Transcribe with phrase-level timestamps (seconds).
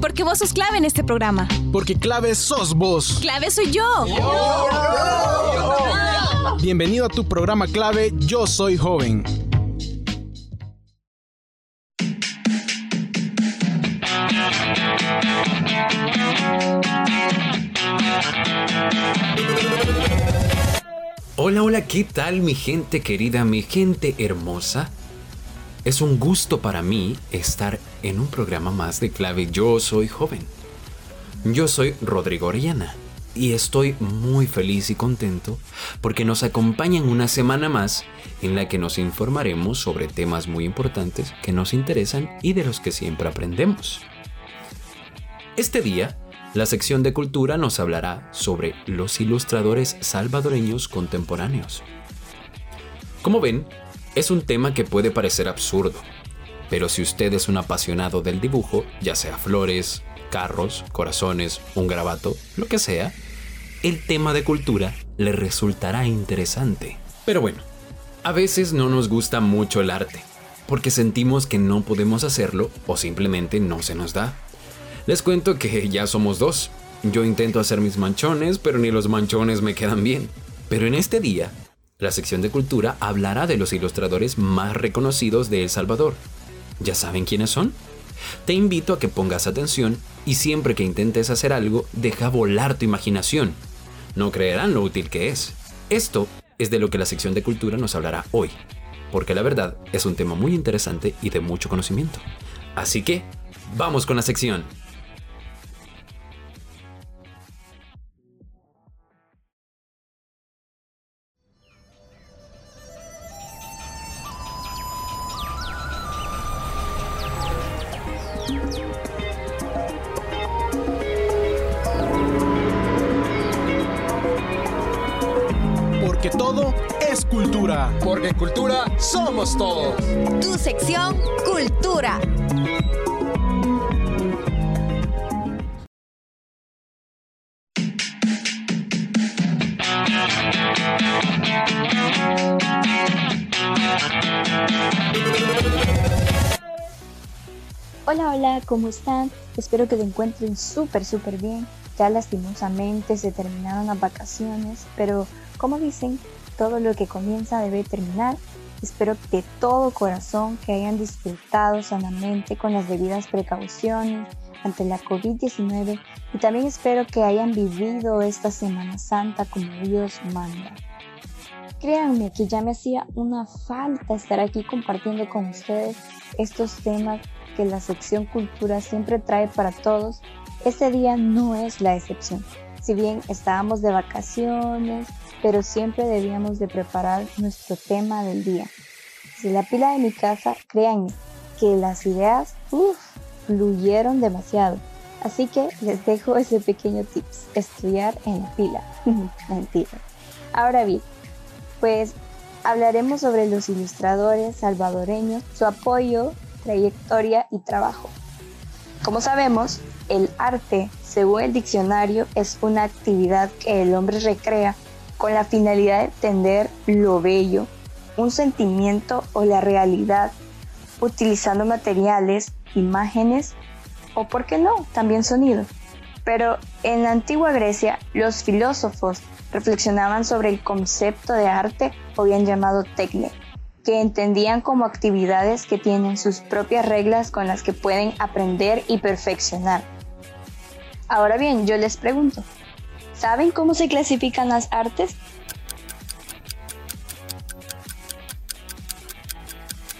[0.00, 1.46] Porque vos sos clave en este programa.
[1.72, 3.18] Porque clave sos vos.
[3.20, 4.06] Clave soy yo.
[6.60, 9.24] Bienvenido a tu programa clave Yo Soy Joven.
[21.36, 24.90] Hola, hola, ¿qué tal mi gente querida, mi gente hermosa?
[25.82, 30.40] Es un gusto para mí estar en un programa más de clave Yo Soy Joven.
[31.44, 32.94] Yo soy Rodrigo Orellana
[33.34, 35.58] y estoy muy feliz y contento
[36.02, 38.04] porque nos acompañan una semana más
[38.42, 42.78] en la que nos informaremos sobre temas muy importantes que nos interesan y de los
[42.78, 44.02] que siempre aprendemos.
[45.56, 46.18] Este día
[46.52, 51.82] la sección de cultura nos hablará sobre los ilustradores salvadoreños contemporáneos.
[53.22, 53.64] Como ven,
[54.14, 56.00] es un tema que puede parecer absurdo,
[56.68, 62.36] pero si usted es un apasionado del dibujo, ya sea flores, carros, corazones, un grabato,
[62.56, 63.12] lo que sea,
[63.82, 66.98] el tema de cultura le resultará interesante.
[67.24, 67.58] Pero bueno,
[68.22, 70.20] a veces no nos gusta mucho el arte,
[70.66, 74.34] porque sentimos que no podemos hacerlo o simplemente no se nos da.
[75.06, 76.70] Les cuento que ya somos dos.
[77.02, 80.28] Yo intento hacer mis manchones, pero ni los manchones me quedan bien.
[80.68, 81.50] Pero en este día,
[82.00, 86.14] la sección de cultura hablará de los ilustradores más reconocidos de El Salvador.
[86.80, 87.72] ¿Ya saben quiénes son?
[88.46, 92.86] Te invito a que pongas atención y siempre que intentes hacer algo, deja volar tu
[92.86, 93.52] imaginación.
[94.16, 95.52] No creerán lo útil que es.
[95.90, 96.26] Esto
[96.58, 98.50] es de lo que la sección de cultura nos hablará hoy,
[99.12, 102.18] porque la verdad es un tema muy interesante y de mucho conocimiento.
[102.74, 103.22] Así que,
[103.76, 104.64] vamos con la sección.
[148.90, 149.30] Están?
[149.56, 151.66] Espero que se encuentren súper, súper bien.
[151.98, 155.26] Ya lastimosamente se terminaron las vacaciones, pero
[155.58, 156.18] como dicen,
[156.56, 158.36] todo lo que comienza debe terminar.
[158.82, 164.26] Espero de todo corazón que hayan disfrutado sanamente con las debidas precauciones
[164.64, 166.00] ante la COVID-19
[166.34, 170.74] y también espero que hayan vivido esta Semana Santa como Dios manda.
[171.80, 175.96] Créanme que ya me hacía una falta estar aquí compartiendo con ustedes
[176.36, 177.20] estos temas
[177.60, 180.22] que la sección cultura siempre trae para todos.
[180.64, 182.42] Este día no es la excepción.
[182.80, 185.06] Si bien estábamos de vacaciones,
[185.42, 188.64] pero siempre debíamos de preparar nuestro tema del día.
[189.36, 191.12] Desde la pila de mi casa, créanme
[191.58, 192.96] que las ideas uf,
[193.46, 194.78] fluyeron demasiado.
[195.22, 198.82] Así que les dejo ese pequeño tips, estudiar en la pila.
[199.50, 199.90] Mentira.
[200.54, 201.02] Ahora bien,
[201.78, 202.14] pues
[202.64, 206.32] hablaremos sobre los ilustradores salvadoreños, su apoyo,
[206.62, 208.08] trayectoria y trabajo.
[209.02, 214.74] Como sabemos, el arte, según el diccionario, es una actividad que el hombre recrea
[215.16, 217.66] con la finalidad de entender lo bello,
[218.16, 220.32] un sentimiento o la realidad,
[221.00, 223.54] utilizando materiales, imágenes
[224.14, 225.64] o, por qué no, también sonido.
[226.24, 229.20] Pero en la antigua Grecia, los filósofos
[229.52, 233.30] reflexionaban sobre el concepto de arte o bien llamado tecne,
[233.90, 238.98] que entendían como actividades que tienen sus propias reglas con las que pueden aprender y
[238.98, 239.82] perfeccionar.
[241.08, 242.44] Ahora bien, yo les pregunto,
[243.14, 245.16] ¿saben cómo se clasifican las artes?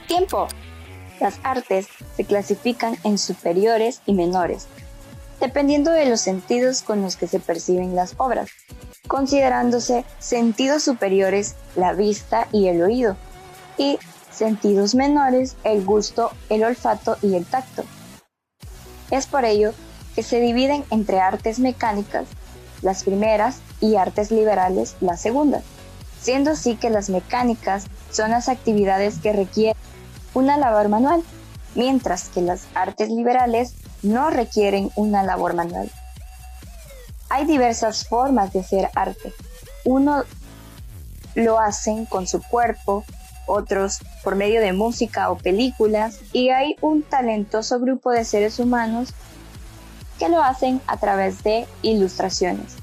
[0.06, 0.46] Tiempo.
[1.18, 4.68] Las artes se clasifican en superiores y menores,
[5.40, 8.50] dependiendo de los sentidos con los que se perciben las obras,
[9.08, 13.16] considerándose sentidos superiores la vista y el oído,
[13.80, 13.98] y
[14.30, 17.82] sentidos menores el gusto, el olfato y el tacto.
[19.10, 19.72] Es por ello
[20.14, 22.26] que se dividen entre artes mecánicas,
[22.82, 25.64] las primeras, y artes liberales, las segundas,
[26.20, 29.80] siendo así que las mecánicas son las actividades que requieren
[30.34, 31.24] una labor manual,
[31.74, 33.72] mientras que las artes liberales
[34.02, 35.90] no requieren una labor manual.
[37.30, 39.32] Hay diversas formas de hacer arte.
[39.86, 40.24] Uno
[41.34, 43.04] lo hacen con su cuerpo,
[43.50, 49.12] otros por medio de música o películas, y hay un talentoso grupo de seres humanos
[50.18, 52.74] que lo hacen a través de ilustraciones.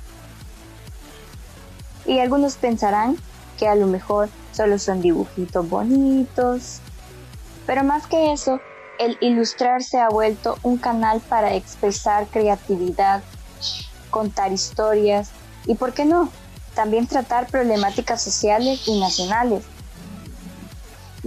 [2.06, 3.18] Y algunos pensarán
[3.58, 6.80] que a lo mejor solo son dibujitos bonitos,
[7.66, 8.60] pero más que eso,
[8.98, 13.22] el ilustrar se ha vuelto un canal para expresar creatividad,
[14.10, 15.30] contar historias
[15.66, 16.30] y, ¿por qué no?,
[16.74, 19.64] también tratar problemáticas sociales y nacionales.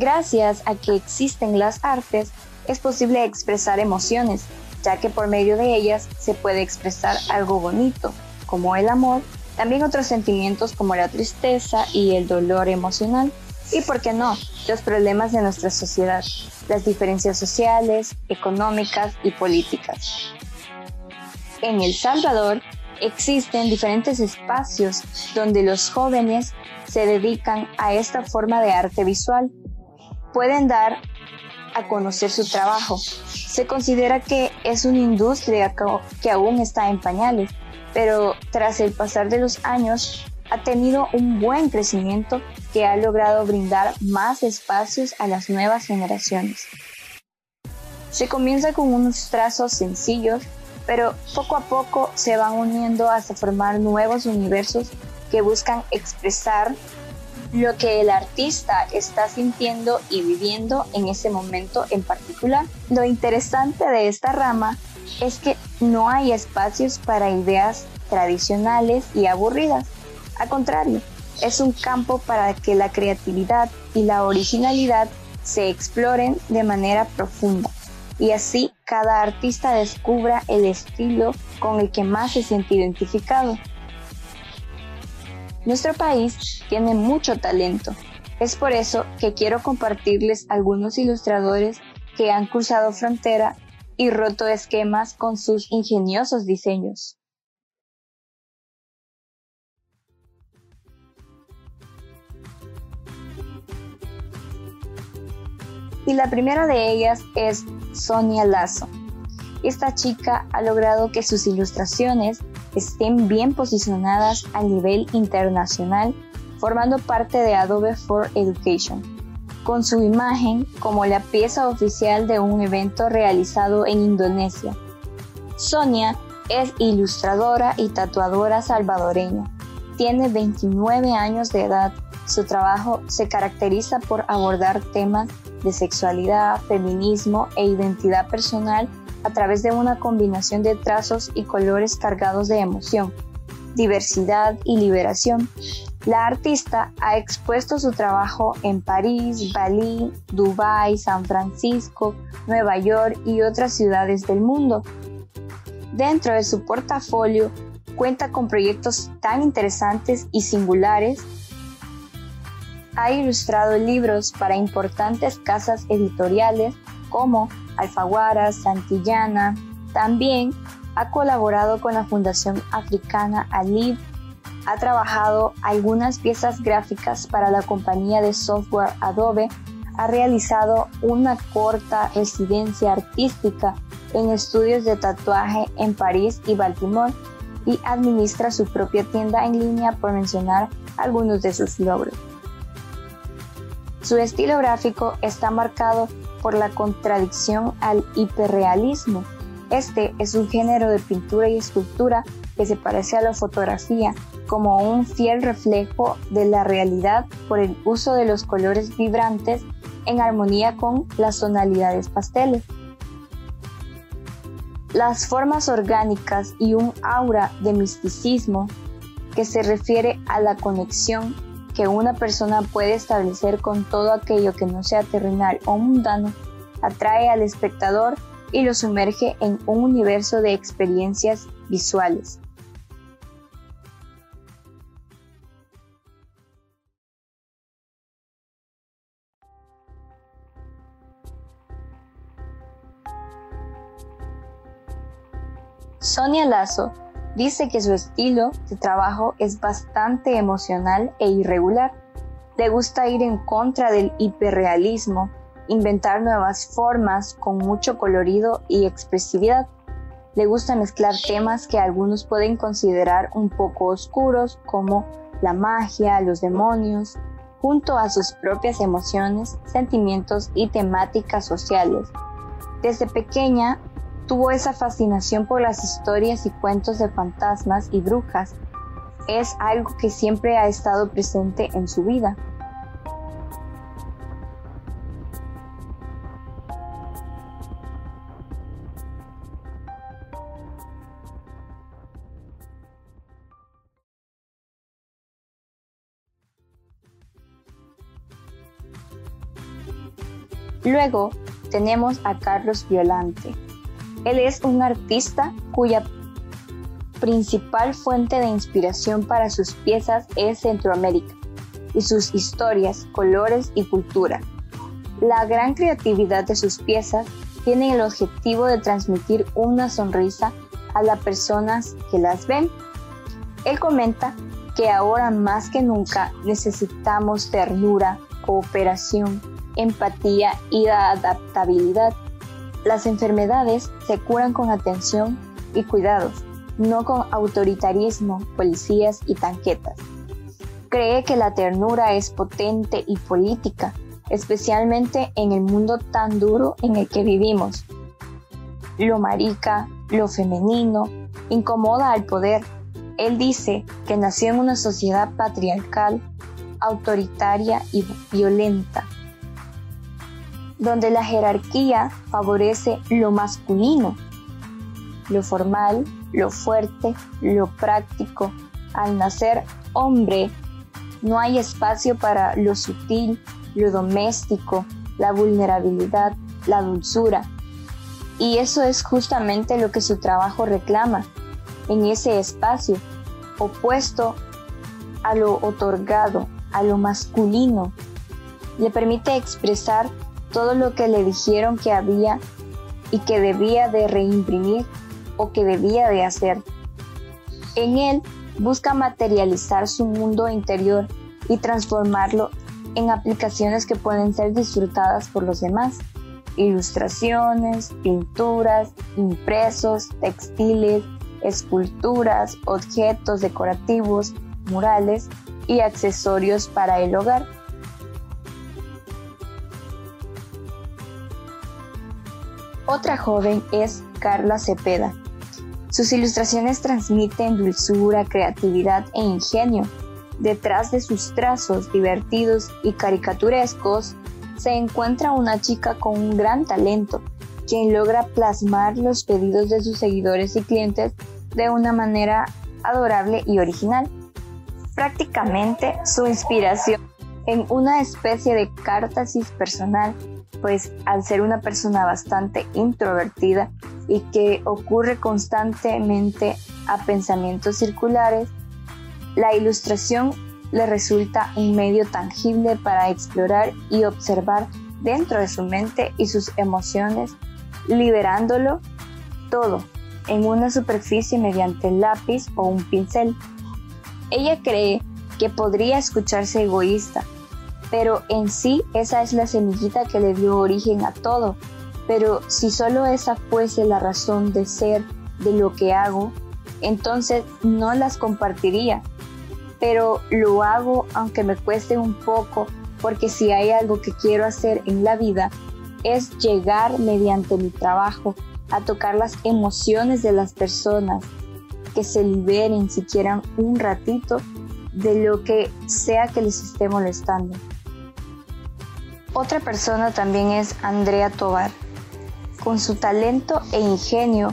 [0.00, 2.30] Gracias a que existen las artes,
[2.66, 4.44] es posible expresar emociones,
[4.82, 8.14] ya que por medio de ellas se puede expresar algo bonito,
[8.46, 9.20] como el amor,
[9.58, 13.30] también otros sentimientos como la tristeza y el dolor emocional,
[13.72, 16.24] y por qué no, los problemas de nuestra sociedad,
[16.66, 20.32] las diferencias sociales, económicas y políticas.
[21.60, 22.62] En El Salvador,
[23.02, 25.02] existen diferentes espacios
[25.34, 26.54] donde los jóvenes
[26.88, 29.50] se dedican a esta forma de arte visual.
[30.32, 30.98] Pueden dar
[31.74, 32.98] a conocer su trabajo.
[32.98, 35.74] Se considera que es una industria
[36.22, 37.50] que aún está en pañales,
[37.94, 42.40] pero tras el pasar de los años ha tenido un buen crecimiento
[42.72, 46.66] que ha logrado brindar más espacios a las nuevas generaciones.
[48.10, 50.42] Se comienza con unos trazos sencillos
[50.90, 54.90] pero poco a poco se van uniendo hasta formar nuevos universos
[55.30, 56.74] que buscan expresar
[57.52, 62.66] lo que el artista está sintiendo y viviendo en ese momento en particular.
[62.90, 64.78] Lo interesante de esta rama
[65.20, 69.86] es que no hay espacios para ideas tradicionales y aburridas.
[70.38, 71.00] Al contrario,
[71.42, 75.08] es un campo para que la creatividad y la originalidad
[75.42, 77.70] se exploren de manera profunda
[78.20, 83.58] y así cada artista descubra el estilo con el que más se siente identificado.
[85.66, 87.94] Nuestro país tiene mucho talento.
[88.38, 91.80] Es por eso que quiero compartirles algunos ilustradores
[92.16, 93.56] que han cruzado frontera
[93.96, 97.20] y roto esquemas con sus ingeniosos diseños.
[106.10, 108.88] y la primera de ellas es Sonia Lazo.
[109.62, 112.40] Esta chica ha logrado que sus ilustraciones
[112.74, 116.14] estén bien posicionadas a nivel internacional,
[116.58, 119.02] formando parte de Adobe for Education,
[119.64, 124.74] con su imagen como la pieza oficial de un evento realizado en Indonesia.
[125.56, 126.16] Sonia
[126.48, 129.50] es ilustradora y tatuadora salvadoreña.
[129.96, 131.92] Tiene 29 años de edad.
[132.26, 135.28] Su trabajo se caracteriza por abordar temas
[135.62, 138.88] de sexualidad, feminismo e identidad personal
[139.24, 143.12] a través de una combinación de trazos y colores cargados de emoción,
[143.74, 145.48] diversidad y liberación.
[146.06, 152.14] La artista ha expuesto su trabajo en París, Bali, Dubái, San Francisco,
[152.46, 154.82] Nueva York y otras ciudades del mundo.
[155.92, 157.50] Dentro de su portafolio
[157.96, 161.20] cuenta con proyectos tan interesantes y singulares
[162.96, 166.74] ha ilustrado libros para importantes casas editoriales
[167.08, 167.48] como
[167.80, 169.54] Alfaguara, Santillana.
[169.92, 170.52] También
[170.94, 173.98] ha colaborado con la Fundación Africana Alib.
[174.66, 179.48] Ha trabajado algunas piezas gráficas para la compañía de software Adobe.
[179.96, 183.74] Ha realizado una corta residencia artística
[184.14, 187.12] en estudios de tatuaje en París y Baltimore
[187.66, 192.14] y administra su propia tienda en línea por mencionar algunos de sus logros.
[194.02, 196.08] Su estilo gráfico está marcado
[196.42, 199.24] por la contradicción al hiperrealismo.
[199.70, 202.24] Este es un género de pintura y escultura
[202.56, 204.14] que se parece a la fotografía
[204.46, 209.62] como un fiel reflejo de la realidad por el uso de los colores vibrantes
[210.06, 212.64] en armonía con las tonalidades pasteles.
[214.92, 218.66] Las formas orgánicas y un aura de misticismo
[219.36, 221.34] que se refiere a la conexión
[221.74, 226.32] que una persona puede establecer con todo aquello que no sea terrenal o mundano,
[226.82, 228.14] atrae al espectador
[228.52, 232.40] y lo sumerge en un universo de experiencias visuales.
[246.00, 246.92] Sonia Lazo
[247.36, 251.92] Dice que su estilo de trabajo es bastante emocional e irregular.
[252.56, 255.30] Le gusta ir en contra del hiperrealismo,
[255.68, 259.68] inventar nuevas formas con mucho colorido y expresividad.
[260.34, 265.06] Le gusta mezclar temas que algunos pueden considerar un poco oscuros como
[265.40, 267.16] la magia, los demonios,
[267.60, 272.08] junto a sus propias emociones, sentimientos y temáticas sociales.
[272.82, 273.78] Desde pequeña
[274.30, 278.54] tuvo esa fascinación por las historias y cuentos de fantasmas y brujas.
[279.26, 282.36] Es algo que siempre ha estado presente en su vida.
[300.84, 301.30] Luego
[301.72, 303.69] tenemos a Carlos Violante.
[304.24, 306.04] Él es un artista cuya
[307.20, 311.34] principal fuente de inspiración para sus piezas es Centroamérica
[311.94, 314.40] y sus historias, colores y cultura.
[315.20, 317.26] La gran creatividad de sus piezas
[317.64, 320.52] tiene el objetivo de transmitir una sonrisa
[320.94, 322.70] a las personas que las ven.
[323.64, 324.34] Él comenta
[324.76, 329.42] que ahora más que nunca necesitamos ternura, cooperación,
[329.76, 332.14] empatía y adaptabilidad.
[332.84, 335.38] Las enfermedades se curan con atención
[335.74, 336.32] y cuidados,
[336.78, 339.96] no con autoritarismo, policías y tanquetas.
[340.88, 343.92] Cree que la ternura es potente y política,
[344.30, 347.84] especialmente en el mundo tan duro en el que vivimos.
[348.98, 351.04] Lo marica, lo femenino,
[351.50, 352.62] incomoda al poder.
[353.18, 356.22] Él dice que nació en una sociedad patriarcal,
[356.80, 359.04] autoritaria y violenta,
[360.80, 364.16] donde la jerarquía favorece lo masculino,
[365.28, 368.50] lo formal, lo fuerte, lo práctico.
[368.94, 370.50] Al nacer hombre,
[371.22, 373.40] no hay espacio para lo sutil,
[373.74, 374.86] lo doméstico,
[375.18, 376.32] la vulnerabilidad,
[376.66, 377.42] la dulzura.
[378.38, 381.24] Y eso es justamente lo que su trabajo reclama,
[381.88, 382.96] en ese espacio,
[383.58, 384.34] opuesto
[385.24, 387.92] a lo otorgado, a lo masculino.
[388.78, 390.08] Le permite expresar
[390.52, 392.38] todo lo que le dijeron que había
[393.10, 394.86] y que debía de reimprimir
[395.36, 396.62] o que debía de hacer.
[397.76, 398.22] En él
[398.58, 401.06] busca materializar su mundo interior
[401.48, 402.50] y transformarlo
[402.94, 405.98] en aplicaciones que pueden ser disfrutadas por los demás.
[406.56, 411.02] Ilustraciones, pinturas, impresos, textiles,
[411.42, 414.34] esculturas, objetos decorativos,
[414.70, 415.28] murales
[415.66, 417.46] y accesorios para el hogar.
[422.90, 425.14] Otra joven es Carla Cepeda.
[425.90, 429.84] Sus ilustraciones transmiten dulzura, creatividad e ingenio.
[430.40, 434.16] Detrás de sus trazos divertidos y caricaturescos
[434.56, 437.22] se encuentra una chica con un gran talento,
[437.68, 441.12] quien logra plasmar los pedidos de sus seguidores y clientes
[441.54, 442.46] de una manera
[442.82, 444.10] adorable y original.
[444.96, 447.00] Prácticamente su inspiración
[447.46, 450.12] en una especie de cártasis personal
[450.60, 453.70] pues al ser una persona bastante introvertida
[454.08, 458.48] y que ocurre constantemente a pensamientos circulares,
[459.36, 460.32] la ilustración
[460.72, 464.68] le resulta un medio tangible para explorar y observar
[465.02, 467.32] dentro de su mente y sus emociones,
[467.88, 468.80] liberándolo
[469.50, 469.82] todo
[470.28, 473.34] en una superficie mediante el lápiz o un pincel.
[474.30, 475.02] Ella cree
[475.38, 477.24] que podría escucharse egoísta,
[477.90, 481.56] pero en sí esa es la semillita que le dio origen a todo.
[482.06, 485.04] Pero si solo esa fuese la razón de ser
[485.40, 486.32] de lo que hago,
[486.80, 489.02] entonces no las compartiría.
[489.78, 492.66] Pero lo hago aunque me cueste un poco,
[493.00, 495.50] porque si hay algo que quiero hacer en la vida,
[496.04, 498.34] es llegar mediante mi trabajo
[498.70, 501.24] a tocar las emociones de las personas,
[501.94, 504.36] que se liberen si quieran un ratito
[504.92, 507.56] de lo que sea que les esté molestando.
[509.32, 511.70] Otra persona también es Andrea Tobar.
[512.64, 514.52] Con su talento e ingenio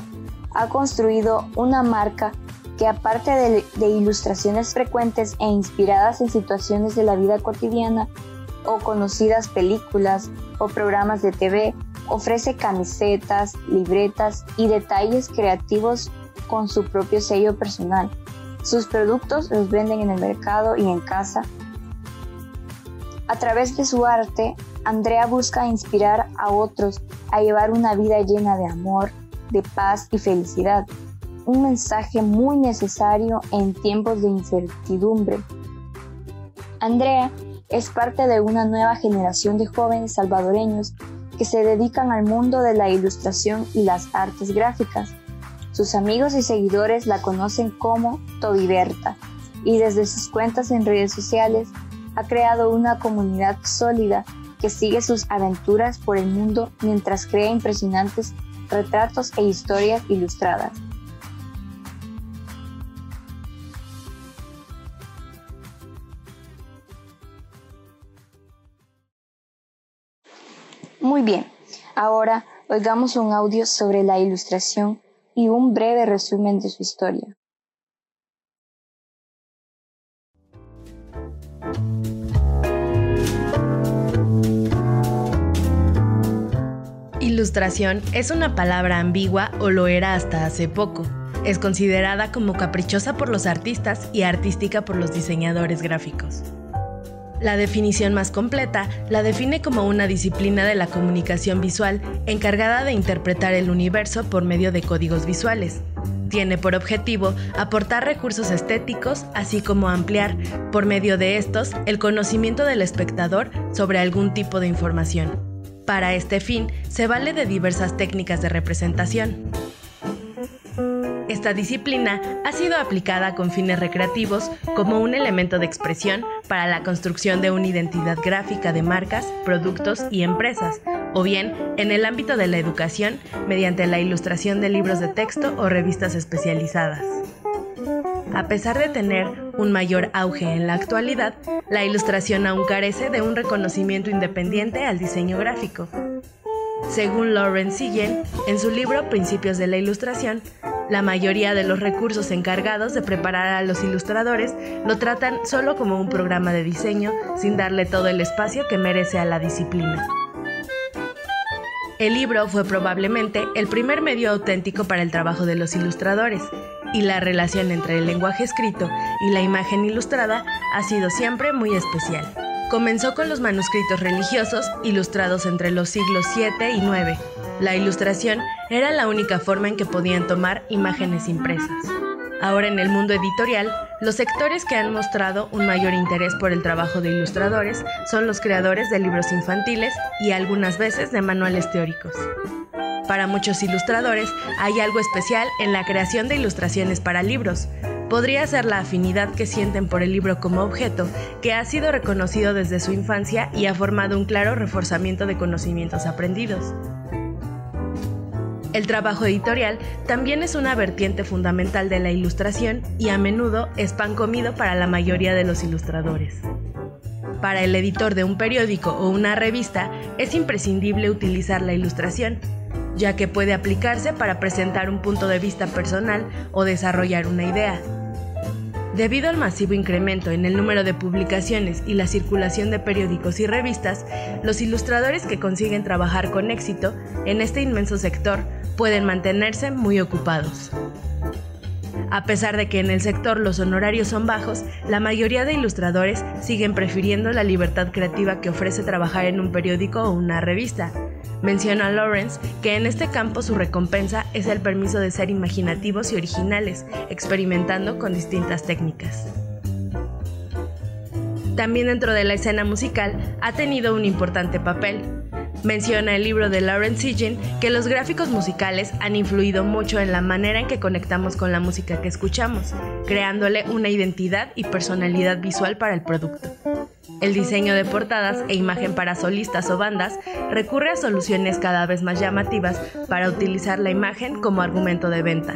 [0.54, 2.32] ha construido una marca
[2.78, 8.08] que aparte de, ilustraciones frecuentes e inspiradas en situaciones de la vida cotidiana
[8.66, 10.30] o conocidas películas
[10.60, 11.74] o programas de TV,
[12.08, 16.12] ofrece camisetas, libretas y detalles creativos
[16.48, 18.12] con su propio sello personal.
[18.64, 21.42] Sus productos los venden en el mercado y en casa
[23.28, 24.56] a través de su arte,
[24.86, 29.12] Andrea busca inspirar a otros a llevar una vida llena de amor,
[29.52, 30.86] de paz y felicidad.
[31.46, 35.40] Un mensaje muy necesario en tiempos de incertidumbre.
[36.80, 37.32] Andrea
[37.70, 40.94] es parte de una nueva generación de jóvenes salvadoreños
[41.38, 45.10] que se dedican al mundo de la ilustración y las artes gráficas.
[45.72, 49.18] Sus amigos y seguidores la conocen como Tobiberta
[49.64, 51.68] y desde sus cuentas en redes sociales
[52.18, 54.26] ha creado una comunidad sólida
[54.60, 58.34] que sigue sus aventuras por el mundo mientras crea impresionantes
[58.70, 60.72] retratos e historias ilustradas.
[71.00, 71.46] Muy bien,
[71.96, 75.00] ahora oigamos un audio sobre la ilustración
[75.36, 77.38] y un breve resumen de su historia.
[87.38, 91.06] Ilustración es una palabra ambigua o lo era hasta hace poco.
[91.46, 96.42] Es considerada como caprichosa por los artistas y artística por los diseñadores gráficos.
[97.40, 102.94] La definición más completa la define como una disciplina de la comunicación visual encargada de
[102.94, 105.82] interpretar el universo por medio de códigos visuales.
[106.32, 110.36] Tiene por objetivo aportar recursos estéticos, así como ampliar,
[110.72, 115.47] por medio de estos, el conocimiento del espectador sobre algún tipo de información.
[115.88, 119.50] Para este fin, se vale de diversas técnicas de representación.
[121.30, 126.84] Esta disciplina ha sido aplicada con fines recreativos como un elemento de expresión para la
[126.84, 130.82] construcción de una identidad gráfica de marcas, productos y empresas,
[131.14, 133.18] o bien en el ámbito de la educación
[133.48, 137.06] mediante la ilustración de libros de texto o revistas especializadas.
[138.36, 141.34] A pesar de tener un mayor auge en la actualidad,
[141.70, 145.88] la ilustración aún carece de un reconocimiento independiente al diseño gráfico.
[146.90, 150.42] Según Lawrence Sillen, en su libro Principios de la Ilustración,
[150.90, 154.54] la mayoría de los recursos encargados de preparar a los ilustradores
[154.86, 159.20] lo tratan solo como un programa de diseño sin darle todo el espacio que merece
[159.20, 160.08] a la disciplina.
[162.00, 166.44] El libro fue probablemente el primer medio auténtico para el trabajo de los ilustradores,
[166.94, 168.90] y la relación entre el lenguaje escrito
[169.22, 172.34] y la imagen ilustrada ha sido siempre muy especial.
[172.70, 177.18] Comenzó con los manuscritos religiosos ilustrados entre los siglos 7 y 9.
[177.62, 178.40] La ilustración
[178.70, 181.70] era la única forma en que podían tomar imágenes impresas.
[182.42, 186.62] Ahora en el mundo editorial, los sectores que han mostrado un mayor interés por el
[186.62, 192.14] trabajo de ilustradores son los creadores de libros infantiles y algunas veces de manuales teóricos.
[193.08, 197.70] Para muchos ilustradores hay algo especial en la creación de ilustraciones para libros.
[198.10, 201.08] Podría ser la afinidad que sienten por el libro como objeto,
[201.42, 206.06] que ha sido reconocido desde su infancia y ha formado un claro reforzamiento de conocimientos
[206.06, 206.74] aprendidos.
[208.74, 213.94] El trabajo editorial también es una vertiente fundamental de la ilustración y a menudo es
[213.94, 216.42] pan comido para la mayoría de los ilustradores.
[217.42, 222.40] Para el editor de un periódico o una revista es imprescindible utilizar la ilustración,
[222.96, 227.80] ya que puede aplicarse para presentar un punto de vista personal o desarrollar una idea.
[228.96, 233.46] Debido al masivo incremento en el número de publicaciones y la circulación de periódicos y
[233.46, 234.08] revistas,
[234.42, 238.40] los ilustradores que consiguen trabajar con éxito en este inmenso sector
[238.76, 240.72] pueden mantenerse muy ocupados.
[242.10, 246.24] A pesar de que en el sector los honorarios son bajos, la mayoría de ilustradores
[246.42, 250.92] siguen prefiriendo la libertad creativa que ofrece trabajar en un periódico o una revista,
[251.42, 256.16] Menciona Lawrence que en este campo su recompensa es el permiso de ser imaginativos y
[256.16, 259.28] originales, experimentando con distintas técnicas.
[261.56, 265.02] También dentro de la escena musical ha tenido un importante papel.
[265.64, 270.22] Menciona el libro de Lawrence Sitchin que los gráficos musicales han influido mucho en la
[270.22, 272.74] manera en que conectamos con la música que escuchamos,
[273.08, 276.77] creándole una identidad y personalidad visual para el producto.
[277.22, 280.20] El diseño de portadas e imagen para solistas o bandas
[280.52, 285.56] recurre a soluciones cada vez más llamativas para utilizar la imagen como argumento de venta.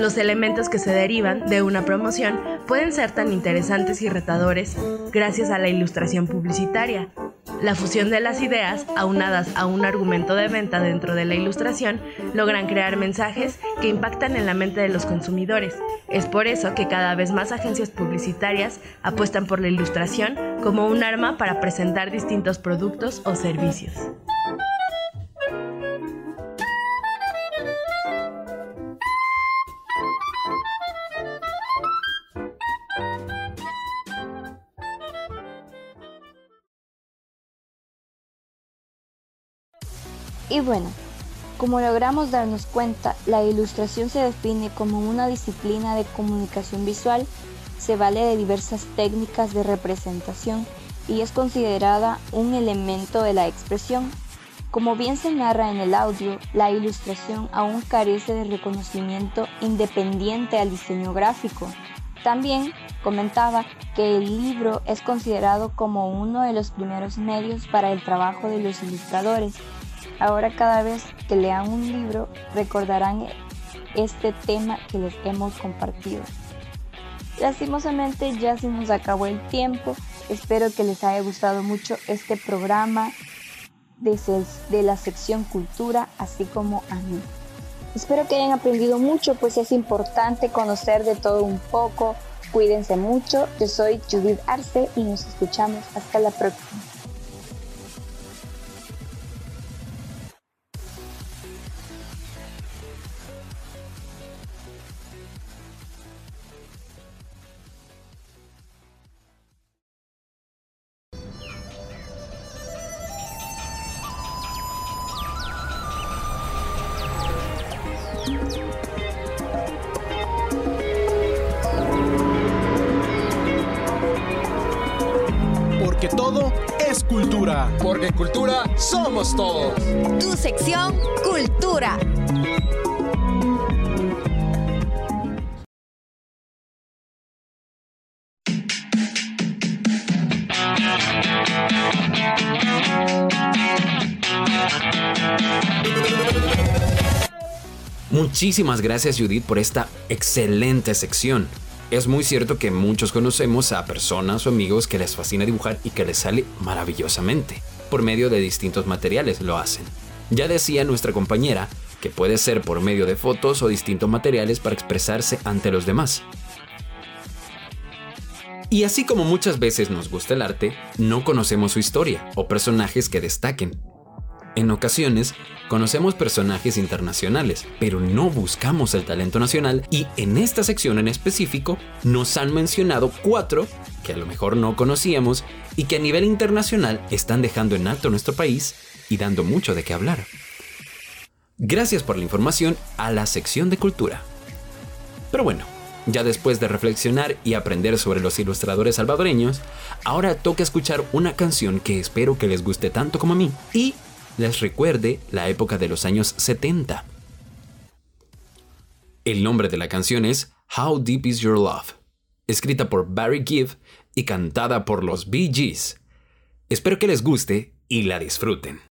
[0.00, 4.74] Los elementos que se derivan de una promoción pueden ser tan interesantes y retadores
[5.12, 7.08] gracias a la ilustración publicitaria,
[7.62, 12.00] la fusión de las ideas, aunadas a un argumento de venta dentro de la ilustración,
[12.32, 15.74] logran crear mensajes que impactan en la mente de los consumidores.
[16.08, 21.04] Es por eso que cada vez más agencias publicitarias apuestan por la ilustración como un
[21.04, 23.92] arma para presentar distintos productos o servicios.
[40.50, 40.90] Y bueno,
[41.56, 47.26] como logramos darnos cuenta, la ilustración se define como una disciplina de comunicación visual,
[47.78, 50.66] se vale de diversas técnicas de representación
[51.06, 54.10] y es considerada un elemento de la expresión.
[54.70, 60.70] Como bien se narra en el audio, la ilustración aún carece de reconocimiento independiente al
[60.70, 61.68] diseño gráfico.
[62.22, 63.64] También comentaba
[63.96, 68.60] que el libro es considerado como uno de los primeros medios para el trabajo de
[68.60, 69.54] los ilustradores.
[70.20, 73.26] Ahora cada vez que lean un libro recordarán
[73.94, 76.22] este tema que les hemos compartido.
[77.40, 79.96] Lastimosamente ya se nos acabó el tiempo.
[80.28, 83.10] Espero que les haya gustado mucho este programa
[83.96, 84.18] de,
[84.68, 87.20] de la sección cultura, así como a mí.
[87.94, 92.14] Espero que hayan aprendido mucho, pues es importante conocer de todo un poco.
[92.52, 93.48] Cuídense mucho.
[93.58, 96.99] Yo soy Judith Arce y nos escuchamos hasta la próxima.
[129.30, 130.18] Somos todos.
[130.18, 131.98] Tu sección Cultura.
[148.10, 151.48] Muchísimas gracias Judith por esta excelente sección.
[151.90, 155.90] Es muy cierto que muchos conocemos a personas o amigos que les fascina dibujar y
[155.90, 157.62] que les sale maravillosamente.
[157.90, 159.84] Por medio de distintos materiales lo hacen.
[160.30, 161.68] Ya decía nuestra compañera
[162.00, 166.22] que puede ser por medio de fotos o distintos materiales para expresarse ante los demás.
[168.70, 173.08] Y así como muchas veces nos gusta el arte, no conocemos su historia o personajes
[173.08, 173.76] que destaquen.
[174.56, 175.34] En ocasiones,
[175.68, 181.78] conocemos personajes internacionales, pero no buscamos el talento nacional y en esta sección en específico
[182.02, 183.68] nos han mencionado cuatro
[184.04, 185.44] que a lo mejor no conocíamos
[185.76, 188.74] y que a nivel internacional están dejando en alto nuestro país
[189.08, 190.24] y dando mucho de qué hablar.
[191.58, 194.22] Gracias por la información a la sección de cultura.
[195.30, 195.64] Pero bueno,
[196.06, 199.60] ya después de reflexionar y aprender sobre los ilustradores salvadoreños,
[200.04, 203.94] ahora toca escuchar una canción que espero que les guste tanto como a mí y
[204.40, 207.04] les recuerde la época de los años 70.
[209.24, 211.94] El nombre de la canción es How Deep Is Your Love,
[212.46, 213.76] escrita por Barry Gibb
[214.14, 216.00] y cantada por los Bee Gees.
[216.70, 218.89] Espero que les guste y la disfruten.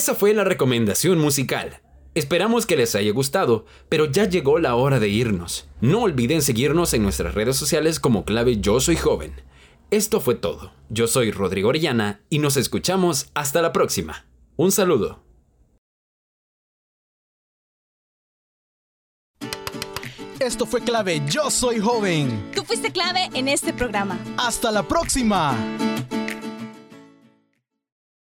[0.00, 1.82] Esa fue la recomendación musical.
[2.14, 5.68] Esperamos que les haya gustado, pero ya llegó la hora de irnos.
[5.82, 9.34] No olviden seguirnos en nuestras redes sociales como clave Yo Soy Joven.
[9.90, 10.72] Esto fue todo.
[10.88, 14.24] Yo soy Rodrigo Orellana y nos escuchamos hasta la próxima.
[14.56, 15.22] Un saludo.
[20.38, 22.52] Esto fue clave Yo Soy Joven.
[22.54, 24.18] Tú fuiste clave en este programa.
[24.38, 25.54] Hasta la próxima.